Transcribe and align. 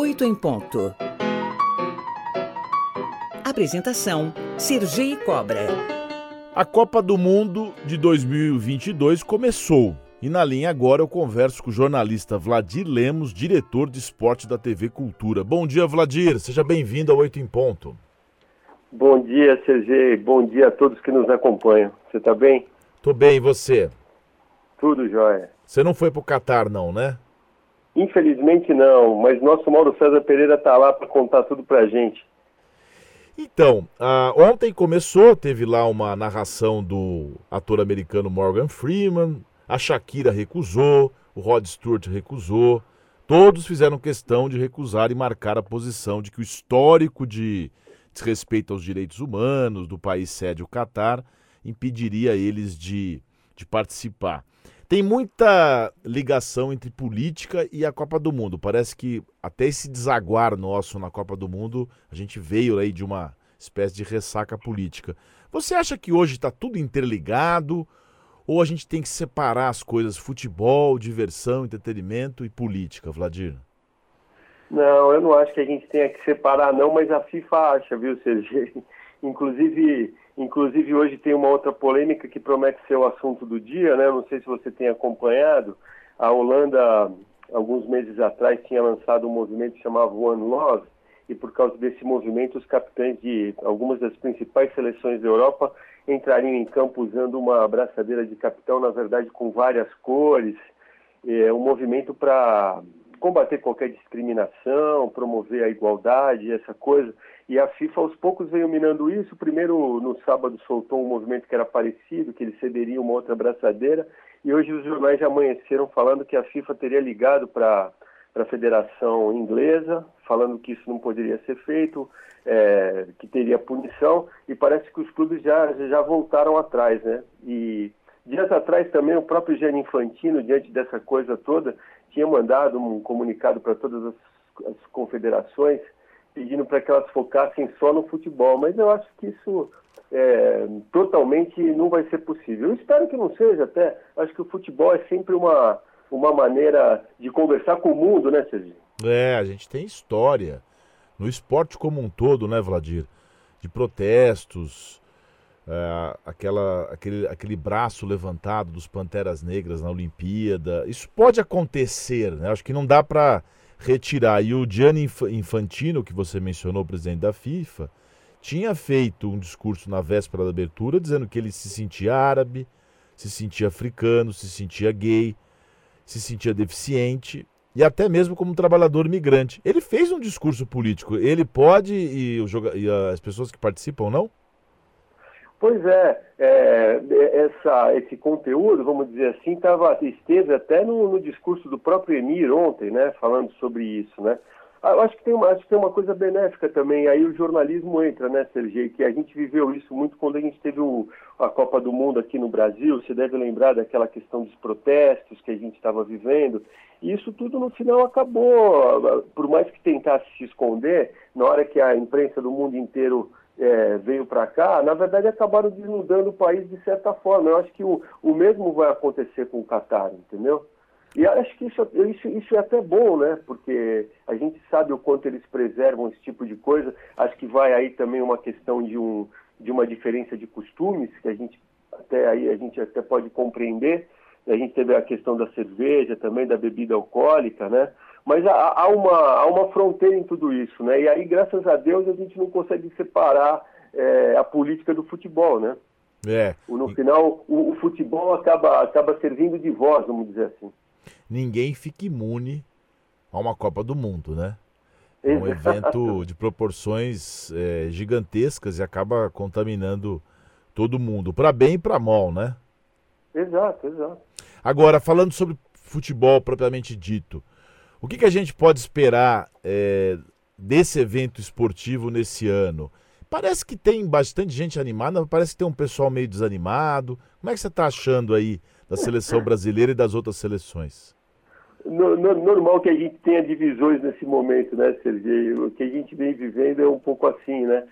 8 0.00 0.22
em 0.22 0.32
ponto. 0.32 0.94
Apresentação: 3.44 4.32
Sergi 4.56 5.16
Cobra. 5.24 5.66
A 6.54 6.64
Copa 6.64 7.02
do 7.02 7.18
Mundo 7.18 7.74
de 7.84 7.98
2022 7.98 9.24
começou. 9.24 9.96
E 10.22 10.28
na 10.28 10.44
linha 10.44 10.70
agora 10.70 11.02
eu 11.02 11.08
converso 11.08 11.60
com 11.64 11.70
o 11.70 11.72
jornalista 11.72 12.38
Vladir 12.38 12.86
Lemos, 12.86 13.34
diretor 13.34 13.90
de 13.90 13.98
esporte 13.98 14.46
da 14.46 14.56
TV 14.56 14.88
Cultura. 14.88 15.42
Bom 15.42 15.66
dia, 15.66 15.84
Vladir. 15.84 16.38
Seja 16.38 16.62
bem-vindo 16.62 17.10
ao 17.10 17.18
Oito 17.18 17.40
em 17.40 17.46
Ponto. 17.48 17.96
Bom 18.92 19.20
dia, 19.24 19.60
Sergi. 19.66 20.16
Bom 20.18 20.46
dia 20.46 20.68
a 20.68 20.70
todos 20.70 21.00
que 21.00 21.10
nos 21.10 21.28
acompanham. 21.28 21.90
Você 22.08 22.18
está 22.18 22.36
bem? 22.36 22.68
Tô 23.02 23.12
bem, 23.12 23.38
e 23.38 23.40
você? 23.40 23.90
Tudo 24.78 25.08
jóia. 25.08 25.50
Você 25.66 25.82
não 25.82 25.92
foi 25.92 26.08
pro 26.08 26.22
Catar, 26.22 26.70
não, 26.70 26.92
né? 26.92 27.18
Infelizmente 27.96 28.72
não, 28.72 29.16
mas 29.16 29.42
nosso 29.42 29.70
Mauro 29.70 29.94
César 29.98 30.20
Pereira 30.20 30.54
está 30.54 30.76
lá 30.76 30.92
para 30.92 31.06
contar 31.06 31.42
tudo 31.44 31.62
para 31.62 31.80
a 31.80 31.86
gente. 31.86 32.24
Então, 33.36 33.86
ontem 34.36 34.72
começou, 34.72 35.36
teve 35.36 35.64
lá 35.64 35.86
uma 35.86 36.16
narração 36.16 36.82
do 36.82 37.36
ator 37.50 37.80
americano 37.80 38.28
Morgan 38.28 38.66
Freeman, 38.66 39.44
a 39.68 39.78
Shakira 39.78 40.32
recusou, 40.32 41.12
o 41.36 41.40
Rod 41.40 41.64
Stewart 41.66 42.06
recusou, 42.08 42.82
todos 43.28 43.64
fizeram 43.64 43.96
questão 43.96 44.48
de 44.48 44.58
recusar 44.58 45.12
e 45.12 45.14
marcar 45.14 45.56
a 45.56 45.62
posição 45.62 46.20
de 46.20 46.32
que 46.32 46.40
o 46.40 46.42
histórico 46.42 47.24
de 47.24 47.70
desrespeito 48.12 48.72
aos 48.72 48.82
direitos 48.82 49.20
humanos 49.20 49.86
do 49.86 49.96
país 49.96 50.30
sede, 50.30 50.62
o 50.62 50.66
Catar, 50.66 51.24
impediria 51.64 52.34
eles 52.34 52.76
de, 52.76 53.22
de 53.54 53.64
participar. 53.64 54.44
Tem 54.88 55.02
muita 55.02 55.92
ligação 56.02 56.72
entre 56.72 56.90
política 56.90 57.68
e 57.70 57.84
a 57.84 57.92
Copa 57.92 58.18
do 58.18 58.32
Mundo. 58.32 58.58
Parece 58.58 58.96
que 58.96 59.22
até 59.42 59.66
esse 59.66 59.86
desaguar 59.86 60.56
nosso 60.56 60.98
na 60.98 61.10
Copa 61.10 61.36
do 61.36 61.46
Mundo, 61.46 61.86
a 62.10 62.14
gente 62.14 62.40
veio 62.40 62.78
aí 62.78 62.90
de 62.90 63.04
uma 63.04 63.36
espécie 63.58 63.94
de 63.94 64.02
ressaca 64.02 64.56
política. 64.56 65.14
Você 65.52 65.74
acha 65.74 65.98
que 65.98 66.10
hoje 66.10 66.36
está 66.36 66.50
tudo 66.50 66.78
interligado? 66.78 67.86
Ou 68.46 68.62
a 68.62 68.64
gente 68.64 68.88
tem 68.88 69.02
que 69.02 69.10
separar 69.10 69.68
as 69.68 69.82
coisas 69.82 70.16
futebol, 70.16 70.98
diversão, 70.98 71.66
entretenimento 71.66 72.42
e 72.42 72.48
política, 72.48 73.12
Vladir? 73.12 73.58
Não, 74.70 75.12
eu 75.12 75.20
não 75.20 75.34
acho 75.34 75.52
que 75.54 75.60
a 75.60 75.64
gente 75.64 75.86
tenha 75.88 76.08
que 76.08 76.24
separar, 76.24 76.72
não, 76.72 76.92
mas 76.92 77.10
a 77.10 77.20
FIFA 77.20 77.56
acha, 77.56 77.96
viu, 77.96 78.18
Sergei? 78.18 78.72
Inclusive, 79.22 80.14
Inclusive, 80.38 80.94
hoje 80.94 81.18
tem 81.18 81.34
uma 81.34 81.48
outra 81.48 81.72
polêmica 81.72 82.28
que 82.28 82.38
promete 82.38 82.78
ser 82.86 82.94
o 82.94 83.04
assunto 83.04 83.44
do 83.44 83.58
dia, 83.58 83.96
né? 83.96 84.06
Não 84.06 84.24
sei 84.28 84.38
se 84.38 84.46
você 84.46 84.70
tem 84.70 84.86
acompanhado. 84.86 85.76
A 86.16 86.30
Holanda, 86.30 87.10
alguns 87.52 87.84
meses 87.88 88.20
atrás, 88.20 88.60
tinha 88.68 88.80
lançado 88.80 89.26
um 89.26 89.32
movimento 89.32 89.74
que 89.74 89.82
chamava 89.82 90.14
One 90.14 90.42
Love, 90.42 90.86
e 91.28 91.34
por 91.34 91.52
causa 91.52 91.76
desse 91.76 92.04
movimento, 92.04 92.56
os 92.56 92.64
capitães 92.66 93.20
de 93.20 93.52
algumas 93.64 93.98
das 93.98 94.16
principais 94.18 94.72
seleções 94.76 95.20
da 95.20 95.26
Europa 95.26 95.74
entrariam 96.06 96.54
em 96.54 96.64
campo 96.64 97.02
usando 97.02 97.36
uma 97.36 97.64
abraçadeira 97.64 98.24
de 98.24 98.36
capitão, 98.36 98.78
na 98.78 98.90
verdade, 98.90 99.28
com 99.30 99.50
várias 99.50 99.92
cores. 99.94 100.56
É 101.26 101.52
um 101.52 101.58
movimento 101.58 102.14
para 102.14 102.80
combater 103.18 103.58
qualquer 103.58 103.90
discriminação, 103.90 105.08
promover 105.08 105.64
a 105.64 105.68
igualdade, 105.68 106.52
essa 106.52 106.72
coisa. 106.72 107.12
E 107.48 107.58
a 107.58 107.66
FIFA 107.66 108.00
aos 108.00 108.16
poucos 108.16 108.50
veio 108.50 108.68
minando 108.68 109.10
isso. 109.10 109.36
Primeiro, 109.36 110.00
no 110.00 110.18
sábado, 110.24 110.58
soltou 110.66 111.04
um 111.04 111.08
movimento 111.08 111.48
que 111.48 111.54
era 111.54 111.64
parecido, 111.64 112.32
que 112.32 112.44
ele 112.44 112.56
cederia 112.60 113.00
uma 113.00 113.12
outra 113.12 113.34
braçadeira. 113.34 114.06
E 114.44 114.52
hoje 114.52 114.72
os 114.72 114.84
jornais 114.84 115.18
já 115.18 115.26
amanheceram 115.26 115.88
falando 115.88 116.24
que 116.24 116.36
a 116.36 116.44
FIFA 116.44 116.74
teria 116.74 117.00
ligado 117.00 117.48
para 117.48 117.92
a 118.34 118.44
Federação 118.44 119.32
Inglesa, 119.32 120.06
falando 120.26 120.58
que 120.58 120.72
isso 120.72 120.88
não 120.88 120.98
poderia 120.98 121.38
ser 121.46 121.56
feito, 121.64 122.08
é, 122.46 123.08
que 123.18 123.26
teria 123.26 123.58
punição. 123.58 124.28
E 124.48 124.54
parece 124.54 124.92
que 124.92 125.00
os 125.00 125.10
clubes 125.10 125.42
já, 125.42 125.72
já 125.72 126.02
voltaram 126.02 126.56
atrás, 126.56 127.02
né? 127.02 127.22
E 127.44 127.90
dias 128.48 128.52
atrás 128.52 128.90
também 128.90 129.16
o 129.16 129.22
próprio 129.22 129.56
Gianni 129.56 129.80
Infantino, 129.80 130.42
diante 130.42 130.70
dessa 130.72 130.98
coisa 130.98 131.36
toda, 131.36 131.76
tinha 132.10 132.26
mandado 132.26 132.78
um 132.78 133.00
comunicado 133.00 133.60
para 133.60 133.74
todas 133.74 134.04
as, 134.06 134.14
as 134.66 134.86
confederações 134.90 135.80
pedindo 136.34 136.64
para 136.64 136.80
que 136.80 136.90
elas 136.90 137.10
focassem 137.10 137.68
só 137.78 137.92
no 137.92 138.06
futebol, 138.08 138.58
mas 138.58 138.76
eu 138.78 138.90
acho 138.90 139.06
que 139.18 139.26
isso 139.26 139.70
é, 140.12 140.66
totalmente 140.92 141.60
não 141.60 141.88
vai 141.88 142.04
ser 142.08 142.18
possível. 142.18 142.68
Eu 142.68 142.74
espero 142.74 143.08
que 143.08 143.16
não 143.16 143.34
seja 143.36 143.64
até. 143.64 143.98
Acho 144.16 144.32
que 144.34 144.42
o 144.42 144.48
futebol 144.48 144.94
é 144.94 144.98
sempre 145.08 145.34
uma, 145.34 145.80
uma 146.10 146.32
maneira 146.32 147.04
de 147.18 147.30
conversar 147.30 147.76
com 147.76 147.92
o 147.92 147.96
mundo, 147.96 148.30
né, 148.30 148.46
Serginho? 148.50 148.76
É, 149.04 149.36
a 149.36 149.44
gente 149.44 149.68
tem 149.68 149.84
história 149.84 150.62
no 151.18 151.28
esporte 151.28 151.76
como 151.76 152.00
um 152.00 152.08
todo, 152.08 152.46
né, 152.46 152.60
Vladir? 152.60 153.04
De 153.60 153.68
protestos, 153.68 155.02
é, 155.70 156.18
aquela, 156.24 156.84
aquele, 156.90 157.26
aquele 157.28 157.54
braço 157.54 158.06
levantado 158.06 158.72
dos 158.72 158.86
Panteras 158.86 159.42
Negras 159.42 159.82
na 159.82 159.90
Olimpíada. 159.90 160.84
Isso 160.86 161.06
pode 161.10 161.40
acontecer, 161.40 162.32
né? 162.32 162.50
Acho 162.50 162.64
que 162.64 162.72
não 162.72 162.86
dá 162.86 163.02
para 163.02 163.42
retirar. 163.78 164.42
E 164.42 164.54
o 164.54 164.66
Gianni 164.68 165.08
Infantino, 165.30 166.02
que 166.02 166.14
você 166.14 166.40
mencionou, 166.40 166.86
presidente 166.86 167.20
da 167.20 167.34
FIFA, 167.34 167.90
tinha 168.40 168.74
feito 168.74 169.30
um 169.30 169.38
discurso 169.38 169.90
na 169.90 170.00
véspera 170.00 170.42
da 170.44 170.50
abertura 170.50 170.98
dizendo 170.98 171.28
que 171.28 171.38
ele 171.38 171.52
se 171.52 171.68
sentia 171.68 172.16
árabe, 172.16 172.66
se 173.14 173.30
sentia 173.30 173.68
africano, 173.68 174.32
se 174.32 174.48
sentia 174.48 174.90
gay, 174.90 175.36
se 176.06 176.18
sentia 176.18 176.54
deficiente 176.54 177.46
e 177.76 177.84
até 177.84 178.08
mesmo 178.08 178.34
como 178.34 178.54
trabalhador 178.54 179.06
migrante. 179.06 179.60
Ele 179.62 179.82
fez 179.82 180.10
um 180.10 180.18
discurso 180.18 180.64
político. 180.64 181.16
Ele 181.16 181.44
pode 181.44 181.94
e, 181.94 182.38
e 182.74 182.88
as 183.12 183.20
pessoas 183.20 183.50
que 183.50 183.58
participam 183.58 184.08
não? 184.08 184.30
Pois 185.60 185.84
é, 185.84 186.20
é, 186.38 187.00
essa, 187.32 187.94
esse 187.96 188.16
conteúdo, 188.16 188.84
vamos 188.84 189.08
dizer 189.08 189.30
assim, 189.30 189.56
tava, 189.56 189.98
esteve 190.02 190.54
até 190.54 190.84
no, 190.84 191.08
no, 191.08 191.20
discurso 191.20 191.68
do 191.68 191.76
próprio 191.76 192.16
Emir 192.16 192.52
ontem, 192.52 192.92
né, 192.92 193.12
falando 193.20 193.50
sobre 193.54 193.84
isso, 193.84 194.22
né. 194.22 194.38
Ah, 194.80 194.92
eu 194.92 195.00
acho 195.00 195.16
que, 195.16 195.24
tem 195.24 195.34
uma, 195.34 195.48
acho 195.48 195.62
que 195.62 195.68
tem 195.68 195.78
uma 195.78 195.90
coisa 195.90 196.14
benéfica 196.14 196.68
também, 196.68 197.08
aí 197.08 197.24
o 197.24 197.34
jornalismo 197.34 198.00
entra, 198.04 198.28
né, 198.28 198.46
Sergei, 198.52 198.88
que 198.90 199.02
a 199.02 199.10
gente 199.10 199.34
viveu 199.34 199.74
isso 199.74 199.92
muito 199.92 200.16
quando 200.16 200.36
a 200.36 200.40
gente 200.40 200.60
teve 200.60 200.78
o, 200.78 201.08
a 201.40 201.48
Copa 201.48 201.80
do 201.80 201.92
Mundo 201.92 202.20
aqui 202.20 202.38
no 202.38 202.48
Brasil, 202.48 203.02
você 203.02 203.12
deve 203.12 203.36
lembrar 203.36 203.74
daquela 203.74 204.06
questão 204.06 204.44
dos 204.44 204.54
protestos 204.56 205.40
que 205.40 205.50
a 205.50 205.56
gente 205.56 205.74
estava 205.74 206.04
vivendo, 206.04 206.62
e 207.02 207.12
isso 207.12 207.32
tudo 207.32 207.58
no 207.58 207.70
final 207.70 208.04
acabou, 208.04 209.24
por 209.34 209.48
mais 209.48 209.68
que 209.68 209.80
tentasse 209.80 210.24
se 210.36 210.44
esconder, 210.44 211.10
na 211.34 211.44
hora 211.44 211.64
que 211.64 211.80
a 211.80 211.96
imprensa 211.96 212.40
do 212.40 212.52
mundo 212.52 212.76
inteiro 212.76 213.32
é, 213.58 213.98
veio 213.98 214.24
para 214.24 214.46
cá, 214.46 214.82
na 214.82 214.94
verdade 214.94 215.26
acabaram 215.26 215.70
desnudando 215.70 216.30
o 216.30 216.32
país 216.32 216.68
de 216.68 216.80
certa 216.84 217.12
forma. 217.12 217.50
Eu 217.50 217.56
acho 217.58 217.72
que 217.72 217.84
o, 217.84 218.02
o 218.22 218.34
mesmo 218.34 218.72
vai 218.72 218.90
acontecer 218.90 219.46
com 219.46 219.60
o 219.60 219.64
Catar, 219.64 220.12
entendeu? 220.12 220.66
E 221.16 221.26
acho 221.26 221.56
que 221.56 221.66
isso, 221.66 221.88
isso, 222.08 222.28
isso 222.28 222.54
é 222.54 222.58
até 222.58 222.80
bom, 222.80 223.16
né? 223.16 223.38
Porque 223.46 224.08
a 224.26 224.34
gente 224.34 224.60
sabe 224.70 224.92
o 224.92 224.98
quanto 224.98 225.26
eles 225.26 225.44
preservam 225.46 226.08
esse 226.08 226.20
tipo 226.20 226.46
de 226.46 226.54
coisa. 226.54 226.94
Acho 227.16 227.36
que 227.36 227.46
vai 227.46 227.72
aí 227.72 227.90
também 227.90 228.20
uma 228.20 228.38
questão 228.38 228.82
de, 228.82 228.96
um, 228.96 229.26
de 229.58 229.72
uma 229.72 229.86
diferença 229.86 230.36
de 230.36 230.46
costumes, 230.46 231.10
que 231.20 231.28
a 231.28 231.34
gente 231.34 231.58
até 231.92 232.28
aí 232.28 232.48
a 232.48 232.56
gente 232.56 232.80
até 232.80 233.02
pode 233.02 233.30
compreender. 233.30 234.06
A 234.46 234.56
gente 234.56 234.74
teve 234.74 234.94
a 234.94 235.02
questão 235.02 235.36
da 235.36 235.46
cerveja 235.48 236.14
também, 236.14 236.46
da 236.46 236.56
bebida 236.56 236.94
alcoólica, 236.94 237.68
né? 237.68 237.90
Mas 238.24 238.46
há, 238.46 238.82
há, 238.82 238.88
uma, 238.88 239.16
há 239.16 239.46
uma 239.46 239.68
fronteira 239.72 240.16
em 240.16 240.22
tudo 240.22 240.52
isso, 240.52 240.82
né? 240.82 241.00
E 241.00 241.08
aí, 241.08 241.24
graças 241.24 241.66
a 241.66 241.76
Deus, 241.76 242.06
a 242.08 242.12
gente 242.12 242.36
não 242.38 242.50
consegue 242.50 242.92
separar 242.96 243.64
é, 243.94 244.36
a 244.36 244.44
política 244.44 244.94
do 244.94 245.02
futebol, 245.04 245.58
né? 245.58 245.76
É. 246.26 246.54
No 246.68 246.88
final, 246.94 247.44
o, 247.48 247.70
o, 247.70 247.76
futebol 247.76 248.34
acaba, 248.34 248.82
acaba 248.82 249.18
servindo 249.20 249.58
de 249.58 249.70
voz, 249.70 250.06
vamos 250.06 250.28
dizer 250.28 250.46
assim. 250.46 250.72
Ninguém 251.30 251.74
fica 251.74 252.06
imune 252.06 252.64
a 253.32 253.38
uma 253.38 253.54
Copa 253.54 253.84
do 253.84 253.94
Mundo, 253.94 254.34
né? 254.34 254.56
É 255.22 255.32
um 255.32 255.46
evento 255.46 256.24
de 256.26 256.34
proporções 256.34 257.52
é, 257.52 257.88
gigantescas 257.90 258.78
e 258.78 258.82
acaba 258.82 259.30
contaminando 259.30 260.20
todo 260.74 260.98
mundo, 260.98 261.32
para 261.32 261.52
bem 261.52 261.74
e 261.74 261.78
para 261.78 261.98
mal, 261.98 262.32
né? 262.32 262.56
Exato, 263.34 263.86
exato. 263.86 264.18
Agora, 264.62 265.00
falando 265.00 265.32
sobre 265.32 265.56
futebol 265.74 266.40
propriamente 266.40 266.94
dito, 266.96 267.42
o 268.00 268.06
que, 268.06 268.18
que 268.18 268.24
a 268.24 268.30
gente 268.30 268.54
pode 268.54 268.78
esperar 268.78 269.48
é, 269.64 270.16
desse 270.56 271.00
evento 271.00 271.40
esportivo 271.40 272.10
nesse 272.10 272.48
ano? 272.48 272.90
Parece 273.28 273.64
que 273.64 273.76
tem 273.76 274.06
bastante 274.06 274.52
gente 274.52 274.80
animada, 274.80 275.26
parece 275.26 275.52
que 275.52 275.58
tem 275.58 275.66
um 275.66 275.72
pessoal 275.72 276.10
meio 276.10 276.26
desanimado. 276.26 277.18
Como 277.40 277.50
é 277.50 277.54
que 277.54 277.60
você 277.60 277.68
está 277.68 277.86
achando 277.86 278.34
aí 278.34 278.60
da 278.88 278.96
seleção 278.96 279.42
brasileira 279.42 279.92
e 279.92 279.94
das 279.94 280.14
outras 280.14 280.36
seleções? 280.36 281.14
No, 281.84 282.16
no, 282.16 282.34
normal 282.34 282.80
que 282.80 282.88
a 282.88 282.94
gente 282.94 283.16
tenha 283.18 283.42
divisões 283.42 284.02
nesse 284.02 284.24
momento, 284.24 284.76
né, 284.76 284.96
Sergei? 285.02 285.52
O 285.52 285.70
que 285.70 285.82
a 285.82 285.88
gente 285.88 286.14
vem 286.14 286.34
vivendo 286.34 286.80
é 286.80 286.88
um 286.88 286.98
pouco 286.98 287.26
assim, 287.26 287.66
né? 287.66 287.84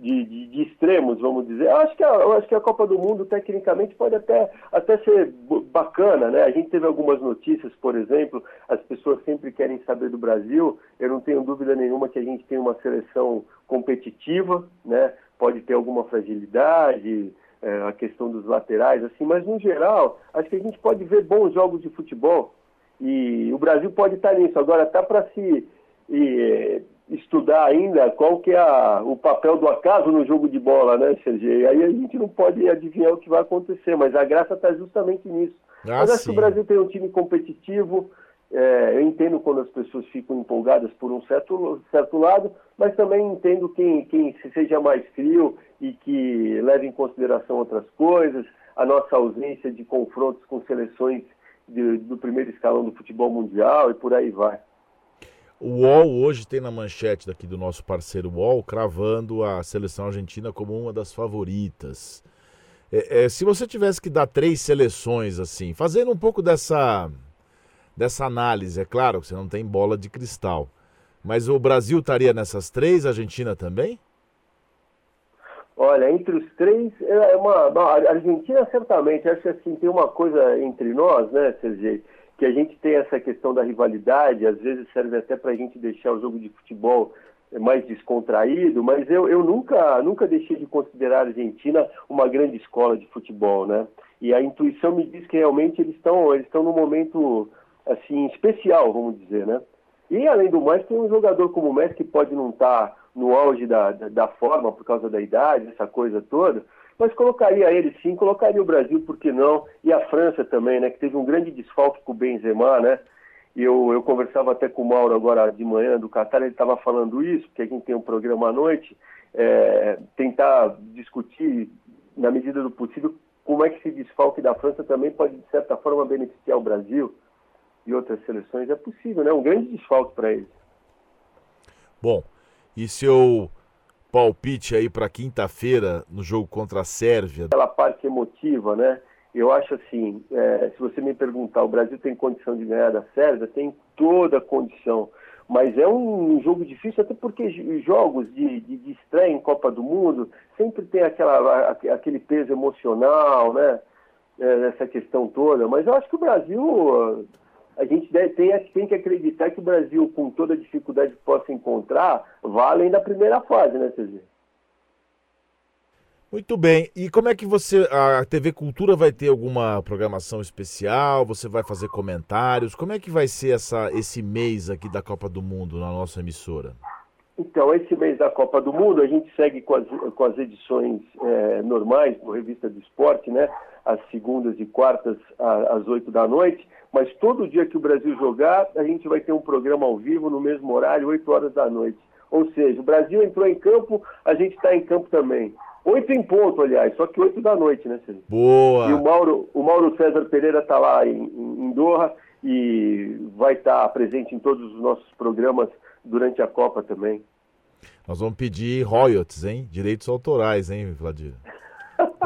de, 0.00 0.24
de, 0.24 0.46
de, 0.46 0.62
extremos, 0.62 1.20
vamos 1.20 1.48
dizer. 1.48 1.64
Eu 1.64 1.76
acho, 1.78 1.96
que 1.96 2.04
a, 2.04 2.10
acho 2.10 2.46
que 2.46 2.54
a 2.54 2.60
Copa 2.60 2.86
do 2.86 2.98
Mundo, 2.98 3.24
tecnicamente, 3.24 3.94
pode 3.94 4.14
até, 4.14 4.50
até 4.70 4.98
ser 4.98 5.32
bacana, 5.76 6.30
né? 6.30 6.42
A 6.42 6.50
gente 6.50 6.70
teve 6.70 6.86
algumas 6.86 7.20
notícias, 7.20 7.70
por 7.82 7.94
exemplo, 7.94 8.42
as 8.66 8.80
pessoas 8.84 9.22
sempre 9.24 9.52
querem 9.52 9.78
saber 9.84 10.08
do 10.08 10.16
Brasil. 10.16 10.78
Eu 10.98 11.10
não 11.10 11.20
tenho 11.20 11.42
dúvida 11.42 11.76
nenhuma 11.76 12.08
que 12.08 12.18
a 12.18 12.22
gente 12.22 12.44
tem 12.44 12.56
uma 12.56 12.74
seleção 12.80 13.44
competitiva, 13.66 14.66
né? 14.82 15.12
Pode 15.38 15.60
ter 15.60 15.74
alguma 15.74 16.04
fragilidade, 16.04 17.30
é, 17.60 17.82
a 17.82 17.92
questão 17.92 18.30
dos 18.30 18.46
laterais, 18.46 19.04
assim, 19.04 19.24
mas 19.24 19.44
no 19.44 19.58
geral, 19.58 20.18
acho 20.32 20.48
que 20.48 20.56
a 20.56 20.60
gente 20.60 20.78
pode 20.78 21.04
ver 21.04 21.22
bons 21.24 21.52
jogos 21.52 21.82
de 21.82 21.90
futebol 21.90 22.54
e 22.98 23.52
o 23.52 23.58
Brasil 23.58 23.90
pode 23.90 24.14
estar 24.14 24.32
nisso. 24.34 24.58
Agora, 24.58 24.84
está 24.84 25.02
para 25.02 25.26
se 25.34 25.68
e, 26.08 26.82
estudar 27.10 27.66
ainda 27.66 28.10
qual 28.12 28.40
que 28.40 28.50
é 28.50 28.58
a, 28.58 29.02
o 29.04 29.16
papel 29.16 29.58
do 29.58 29.68
acaso 29.68 30.10
no 30.10 30.24
jogo 30.24 30.48
de 30.48 30.58
bola, 30.58 30.96
né, 30.96 31.16
Sergei? 31.22 31.66
Aí 31.66 31.84
a 31.84 31.88
gente 31.88 32.18
não 32.18 32.28
pode 32.28 32.66
adivinhar 32.66 33.12
o 33.12 33.18
que 33.18 33.28
vai 33.28 33.42
acontecer, 33.42 33.94
mas 33.94 34.14
a 34.14 34.24
graça 34.24 34.54
está 34.54 34.72
justamente 34.72 35.28
nisso. 35.28 35.65
Ah, 35.84 36.00
mas 36.00 36.10
acho 36.10 36.24
que 36.24 36.30
o 36.30 36.34
Brasil 36.34 36.64
tem 36.64 36.78
um 36.78 36.88
time 36.88 37.08
competitivo, 37.08 38.10
é, 38.50 38.94
eu 38.94 39.02
entendo 39.02 39.40
quando 39.40 39.60
as 39.60 39.68
pessoas 39.68 40.06
ficam 40.06 40.40
empolgadas 40.40 40.92
por 40.94 41.10
um 41.10 41.20
certo, 41.22 41.82
certo 41.90 42.16
lado, 42.18 42.52
mas 42.78 42.94
também 42.94 43.26
entendo 43.32 43.68
quem, 43.70 44.04
quem 44.06 44.34
seja 44.54 44.80
mais 44.80 45.04
frio 45.14 45.58
e 45.80 45.92
que 45.92 46.60
leve 46.62 46.86
em 46.86 46.92
consideração 46.92 47.56
outras 47.56 47.84
coisas, 47.96 48.46
a 48.76 48.84
nossa 48.86 49.16
ausência 49.16 49.70
de 49.72 49.84
confrontos 49.84 50.44
com 50.46 50.62
seleções 50.62 51.24
de, 51.68 51.98
do 51.98 52.16
primeiro 52.16 52.50
escalão 52.50 52.84
do 52.84 52.92
futebol 52.92 53.30
mundial 53.30 53.90
e 53.90 53.94
por 53.94 54.14
aí 54.14 54.30
vai. 54.30 54.60
O 55.58 55.80
UOL 55.80 56.22
hoje 56.22 56.46
tem 56.46 56.60
na 56.60 56.70
manchete 56.70 57.26
daqui 57.26 57.46
do 57.46 57.56
nosso 57.56 57.82
parceiro 57.82 58.30
UOL 58.30 58.62
cravando 58.62 59.42
a 59.42 59.62
seleção 59.62 60.06
argentina 60.06 60.52
como 60.52 60.78
uma 60.78 60.92
das 60.92 61.12
favoritas. 61.12 62.22
É, 62.92 63.24
é, 63.24 63.28
se 63.28 63.44
você 63.44 63.66
tivesse 63.66 64.00
que 64.00 64.08
dar 64.08 64.26
três 64.26 64.60
seleções 64.60 65.40
assim, 65.40 65.74
fazendo 65.74 66.12
um 66.12 66.16
pouco 66.16 66.40
dessa, 66.40 67.10
dessa 67.96 68.24
análise, 68.24 68.80
é 68.80 68.84
claro 68.84 69.20
que 69.20 69.26
você 69.26 69.34
não 69.34 69.48
tem 69.48 69.64
bola 69.64 69.96
de 69.96 70.08
cristal, 70.08 70.68
mas 71.24 71.48
o 71.48 71.58
Brasil 71.58 71.98
estaria 71.98 72.32
nessas 72.32 72.70
três, 72.70 73.04
a 73.04 73.10
Argentina 73.10 73.56
também? 73.56 73.98
Olha, 75.76 76.10
entre 76.10 76.36
os 76.36 76.54
três, 76.54 76.92
é 77.02 77.36
uma, 77.36 77.68
a 77.68 78.10
Argentina 78.10 78.66
certamente, 78.70 79.28
acho 79.28 79.42
que 79.42 79.48
assim, 79.48 79.76
tem 79.76 79.90
uma 79.90 80.08
coisa 80.08 80.58
entre 80.58 80.94
nós, 80.94 81.30
né, 81.32 81.54
Sergei? 81.60 82.02
que 82.38 82.44
a 82.44 82.52
gente 82.52 82.76
tem 82.78 82.96
essa 82.96 83.18
questão 83.18 83.54
da 83.54 83.62
rivalidade, 83.62 84.46
às 84.46 84.58
vezes 84.58 84.86
serve 84.92 85.16
até 85.16 85.36
para 85.36 85.52
a 85.52 85.56
gente 85.56 85.78
deixar 85.78 86.12
o 86.12 86.20
jogo 86.20 86.38
de 86.38 86.50
futebol 86.50 87.14
mais 87.58 87.84
descontraído, 87.86 88.82
mas 88.82 89.08
eu, 89.10 89.28
eu 89.28 89.42
nunca, 89.42 90.02
nunca 90.02 90.26
deixei 90.26 90.56
de 90.56 90.66
considerar 90.66 91.18
a 91.18 91.28
Argentina 91.28 91.86
uma 92.08 92.28
grande 92.28 92.56
escola 92.56 92.96
de 92.96 93.06
futebol, 93.06 93.66
né? 93.66 93.86
E 94.20 94.32
a 94.32 94.40
intuição 94.40 94.94
me 94.94 95.04
diz 95.06 95.26
que 95.26 95.36
realmente 95.36 95.80
eles 95.80 95.94
estão 95.94 96.34
eles 96.34 96.46
num 96.52 96.72
momento 96.72 97.48
assim 97.86 98.26
especial, 98.26 98.92
vamos 98.92 99.18
dizer, 99.18 99.46
né? 99.46 99.60
E 100.10 100.26
além 100.26 100.50
do 100.50 100.60
mais, 100.60 100.86
tem 100.86 100.98
um 100.98 101.08
jogador 101.08 101.48
como 101.50 101.70
o 101.70 101.74
Messi 101.74 101.94
que 101.94 102.04
pode 102.04 102.34
não 102.34 102.50
estar 102.50 102.88
tá 102.88 102.96
no 103.14 103.34
auge 103.34 103.66
da, 103.66 103.92
da, 103.92 104.08
da 104.08 104.28
forma 104.28 104.70
por 104.70 104.84
causa 104.84 105.08
da 105.10 105.20
idade, 105.20 105.68
essa 105.68 105.86
coisa 105.86 106.22
toda, 106.22 106.64
mas 106.98 107.12
colocaria 107.14 107.70
ele 107.72 107.94
sim, 108.02 108.14
colocaria 108.14 108.60
o 108.60 108.64
Brasil, 108.64 109.00
por 109.00 109.16
que 109.16 109.32
não? 109.32 109.64
E 109.82 109.92
a 109.92 110.00
França 110.08 110.44
também, 110.44 110.80
né? 110.80 110.90
Que 110.90 110.98
teve 110.98 111.16
um 111.16 111.24
grande 111.24 111.50
desfalque 111.50 112.00
com 112.02 112.12
o 112.12 112.14
Benzema, 112.14 112.80
né? 112.80 112.98
E 113.56 113.62
eu, 113.62 113.90
eu 113.90 114.02
conversava 114.02 114.52
até 114.52 114.68
com 114.68 114.82
o 114.82 114.84
Mauro 114.84 115.14
agora 115.14 115.50
de 115.50 115.64
manhã 115.64 115.98
do 115.98 116.10
Qatar, 116.10 116.42
ele 116.42 116.50
estava 116.50 116.76
falando 116.76 117.24
isso, 117.24 117.48
porque 117.48 117.62
a 117.62 117.66
gente 117.66 117.86
tem 117.86 117.94
um 117.94 118.02
programa 118.02 118.50
à 118.50 118.52
noite, 118.52 118.94
é, 119.32 119.98
tentar 120.14 120.76
discutir, 120.92 121.70
na 122.14 122.30
medida 122.30 122.62
do 122.62 122.70
possível, 122.70 123.14
como 123.44 123.64
é 123.64 123.70
que 123.70 123.78
esse 123.78 123.90
desfalque 123.90 124.42
da 124.42 124.54
França 124.54 124.84
também 124.84 125.10
pode, 125.10 125.36
de 125.36 125.50
certa 125.50 125.74
forma, 125.74 126.04
beneficiar 126.04 126.58
o 126.58 126.60
Brasil 126.60 127.14
e 127.86 127.94
outras 127.94 128.22
seleções. 128.26 128.68
É 128.68 128.74
possível, 128.74 129.24
né? 129.24 129.32
Um 129.32 129.42
grande 129.42 129.70
desfalque 129.70 130.14
para 130.14 130.32
eles. 130.32 130.48
Bom, 132.02 132.22
e 132.76 132.86
se 132.86 133.06
eu 133.06 133.50
palpite 134.12 134.76
aí 134.76 134.90
para 134.90 135.08
quinta-feira 135.08 136.04
no 136.10 136.22
jogo 136.22 136.46
contra 136.46 136.80
a 136.80 136.84
Sérvia? 136.84 137.46
Aquela 137.46 137.66
parte 137.66 138.06
emotiva, 138.06 138.76
né? 138.76 139.00
Eu 139.36 139.52
acho 139.52 139.74
assim, 139.74 140.24
é, 140.32 140.70
se 140.70 140.80
você 140.80 140.98
me 141.02 141.12
perguntar, 141.12 141.62
o 141.62 141.68
Brasil 141.68 141.98
tem 141.98 142.16
condição 142.16 142.56
de 142.56 142.64
ganhar 142.64 142.90
da 142.90 143.02
Sérvia? 143.14 143.46
Tem 143.46 143.76
toda 143.94 144.38
a 144.38 144.40
condição. 144.40 145.10
Mas 145.46 145.76
é 145.76 145.86
um 145.86 146.40
jogo 146.42 146.64
difícil, 146.64 147.04
até 147.04 147.12
porque 147.12 147.50
jogos 147.82 148.32
de, 148.34 148.60
de, 148.60 148.78
de 148.78 148.92
estreia 148.92 149.30
em 149.30 149.38
Copa 149.38 149.70
do 149.70 149.82
Mundo 149.82 150.30
sempre 150.56 150.86
tem 150.86 151.02
aquela, 151.02 151.70
aquele 151.70 152.18
peso 152.18 152.50
emocional, 152.50 153.52
né? 153.52 153.78
É, 154.40 154.68
essa 154.68 154.86
questão 154.86 155.28
toda. 155.28 155.68
Mas 155.68 155.86
eu 155.86 155.92
acho 155.92 156.08
que 156.08 156.16
o 156.16 156.20
Brasil 156.20 157.26
a 157.76 157.84
gente 157.84 158.10
deve, 158.10 158.30
tem, 158.30 158.58
tem 158.72 158.86
que 158.86 158.94
acreditar 158.94 159.50
que 159.50 159.60
o 159.60 159.62
Brasil, 159.62 160.10
com 160.16 160.30
toda 160.30 160.54
a 160.54 160.56
dificuldade 160.56 161.12
que 161.12 161.22
possa 161.22 161.52
encontrar, 161.52 162.24
vá 162.42 162.70
além 162.70 162.90
da 162.90 163.00
primeira 163.00 163.42
fase, 163.42 163.76
né, 163.76 163.92
Cezê? 163.94 164.22
Muito 166.30 166.56
bem. 166.56 166.90
E 166.96 167.08
como 167.08 167.28
é 167.28 167.34
que 167.36 167.46
você. 167.46 167.88
A 167.90 168.24
TV 168.24 168.52
Cultura 168.52 168.96
vai 168.96 169.12
ter 169.12 169.28
alguma 169.28 169.80
programação 169.82 170.40
especial? 170.40 171.24
Você 171.24 171.48
vai 171.48 171.62
fazer 171.62 171.88
comentários? 171.88 172.74
Como 172.74 172.92
é 172.92 172.98
que 172.98 173.10
vai 173.10 173.28
ser 173.28 173.54
essa, 173.54 173.90
esse 173.92 174.22
mês 174.22 174.68
aqui 174.68 174.90
da 174.90 175.00
Copa 175.00 175.28
do 175.28 175.40
Mundo 175.40 175.78
na 175.78 175.86
nossa 175.86 176.18
emissora? 176.18 176.74
Então, 177.38 177.72
esse 177.72 177.94
mês 177.94 178.18
da 178.18 178.28
Copa 178.28 178.60
do 178.60 178.72
Mundo, 178.72 179.02
a 179.02 179.06
gente 179.06 179.30
segue 179.36 179.60
com 179.60 179.76
as, 179.76 179.86
com 179.86 180.24
as 180.24 180.36
edições 180.36 181.00
é, 181.22 181.62
normais 181.62 182.18
do 182.18 182.32
Revista 182.32 182.68
do 182.68 182.80
Esporte, 182.80 183.30
né? 183.30 183.48
Às 183.84 184.00
segundas 184.10 184.58
e 184.58 184.66
quartas, 184.66 185.16
às 185.38 185.86
oito 185.86 186.10
da 186.10 186.26
noite. 186.26 186.66
Mas 186.92 187.12
todo 187.16 187.46
dia 187.46 187.66
que 187.66 187.76
o 187.76 187.80
Brasil 187.80 188.16
jogar, 188.16 188.66
a 188.74 188.82
gente 188.82 189.06
vai 189.06 189.20
ter 189.20 189.32
um 189.32 189.40
programa 189.40 189.86
ao 189.86 189.96
vivo 189.96 190.28
no 190.28 190.40
mesmo 190.40 190.72
horário, 190.72 191.08
oito 191.08 191.30
horas 191.30 191.52
da 191.52 191.70
noite. 191.70 191.98
Ou 192.30 192.50
seja, 192.52 192.80
o 192.80 192.84
Brasil 192.84 193.22
entrou 193.22 193.46
em 193.46 193.54
campo, 193.54 194.02
a 194.24 194.34
gente 194.34 194.56
está 194.56 194.74
em 194.74 194.84
campo 194.84 195.08
também. 195.08 195.54
Oito 195.86 196.12
em 196.12 196.20
ponto, 196.20 196.62
aliás, 196.62 196.96
só 196.96 197.06
que 197.06 197.20
oito 197.20 197.40
da 197.40 197.54
noite, 197.54 197.86
né, 197.86 198.00
Cês? 198.04 198.18
Boa! 198.28 198.90
E 198.90 198.92
o 198.92 199.00
Mauro, 199.00 199.48
o 199.54 199.62
Mauro 199.62 199.96
César 199.96 200.24
Pereira 200.24 200.58
está 200.58 200.76
lá 200.80 201.06
em, 201.06 201.22
em 201.22 201.70
Doha 201.70 202.12
e 202.42 203.16
vai 203.36 203.52
estar 203.52 203.82
tá 203.82 203.88
presente 203.88 204.34
em 204.34 204.38
todos 204.40 204.72
os 204.72 204.80
nossos 204.80 205.08
programas 205.16 205.68
durante 206.04 206.42
a 206.42 206.48
Copa 206.48 206.82
também. 206.82 207.22
Nós 208.06 208.18
vamos 208.18 208.34
pedir 208.34 208.82
royalties, 208.82 209.44
hein? 209.44 209.68
Direitos 209.70 210.08
autorais, 210.08 210.70
hein, 210.70 210.92
Vladir? 210.92 211.34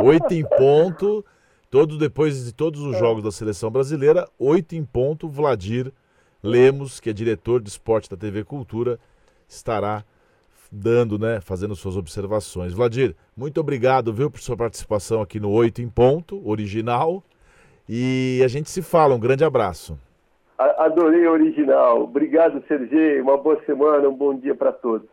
Oito 0.02 0.32
em 0.32 0.42
ponto, 0.56 1.22
todos 1.70 1.98
depois 1.98 2.42
de 2.42 2.54
todos 2.54 2.80
os 2.80 2.96
jogos 2.98 3.22
da 3.22 3.30
seleção 3.30 3.70
brasileira, 3.70 4.26
oito 4.38 4.74
em 4.74 4.84
ponto, 4.86 5.28
Vladir 5.28 5.92
Lemos, 6.42 6.98
que 6.98 7.10
é 7.10 7.12
diretor 7.12 7.60
de 7.60 7.68
esporte 7.68 8.08
da 8.08 8.16
TV 8.16 8.42
Cultura, 8.42 8.98
estará 9.46 10.02
dando, 10.70 11.18
né, 11.18 11.40
fazendo 11.40 11.74
suas 11.74 11.96
observações. 11.96 12.72
Vladir, 12.72 13.16
muito 13.36 13.60
obrigado, 13.60 14.12
viu, 14.12 14.30
por 14.30 14.40
sua 14.40 14.56
participação 14.56 15.20
aqui 15.20 15.40
no 15.40 15.50
Oito 15.50 15.82
em 15.82 15.88
Ponto, 15.88 16.40
original. 16.48 17.22
E 17.88 18.40
a 18.44 18.48
gente 18.48 18.70
se 18.70 18.82
fala. 18.82 19.14
Um 19.14 19.20
grande 19.20 19.44
abraço. 19.44 19.98
Adorei 20.56 21.26
a 21.26 21.32
original. 21.32 22.02
Obrigado, 22.02 22.62
Sergei. 22.68 23.20
Uma 23.20 23.36
boa 23.36 23.60
semana, 23.64 24.08
um 24.08 24.14
bom 24.14 24.34
dia 24.34 24.54
para 24.54 24.72
todos. 24.72 25.08